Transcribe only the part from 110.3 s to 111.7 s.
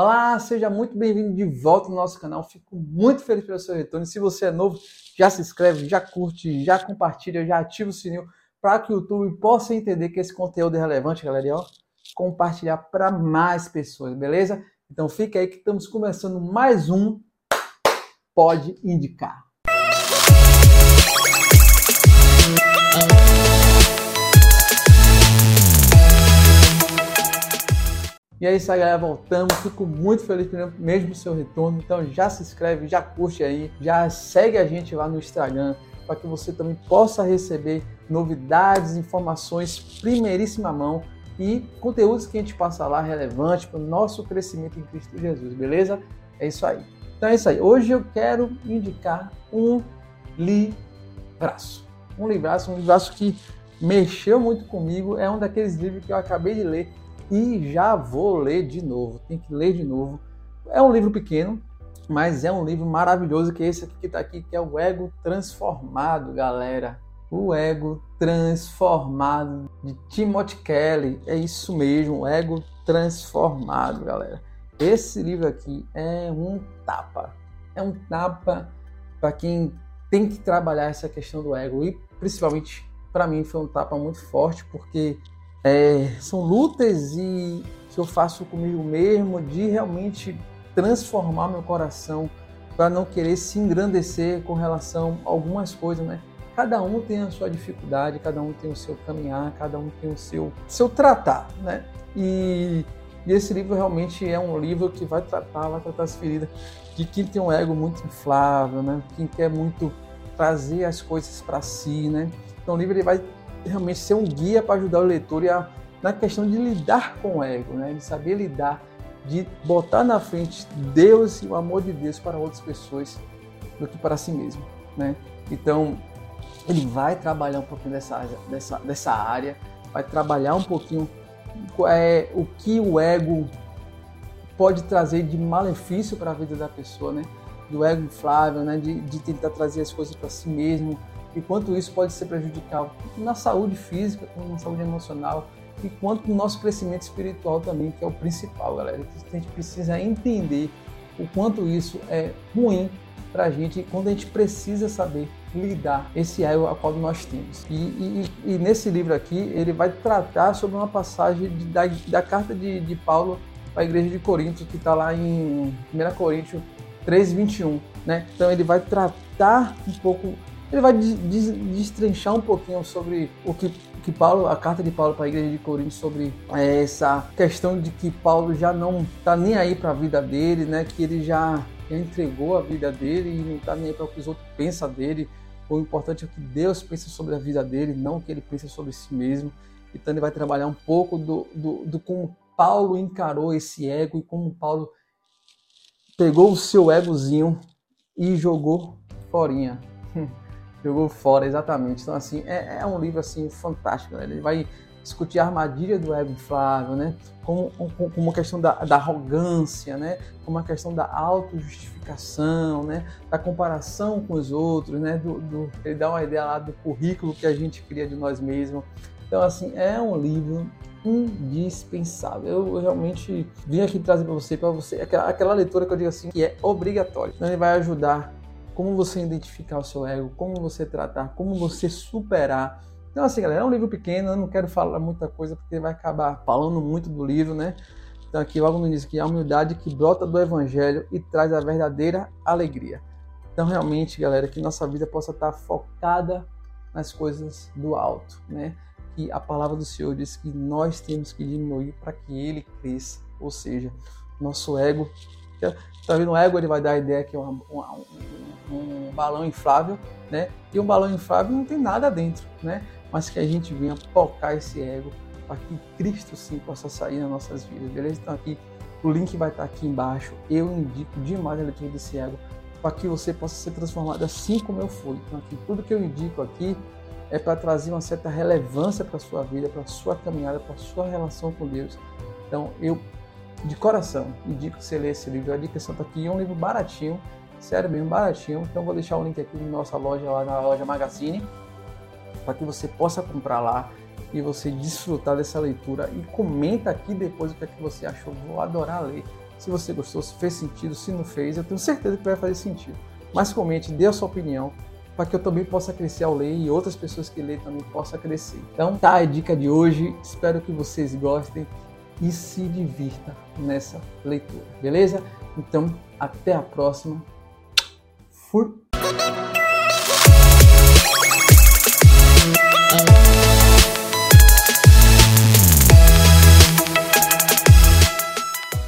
trazer as coisas para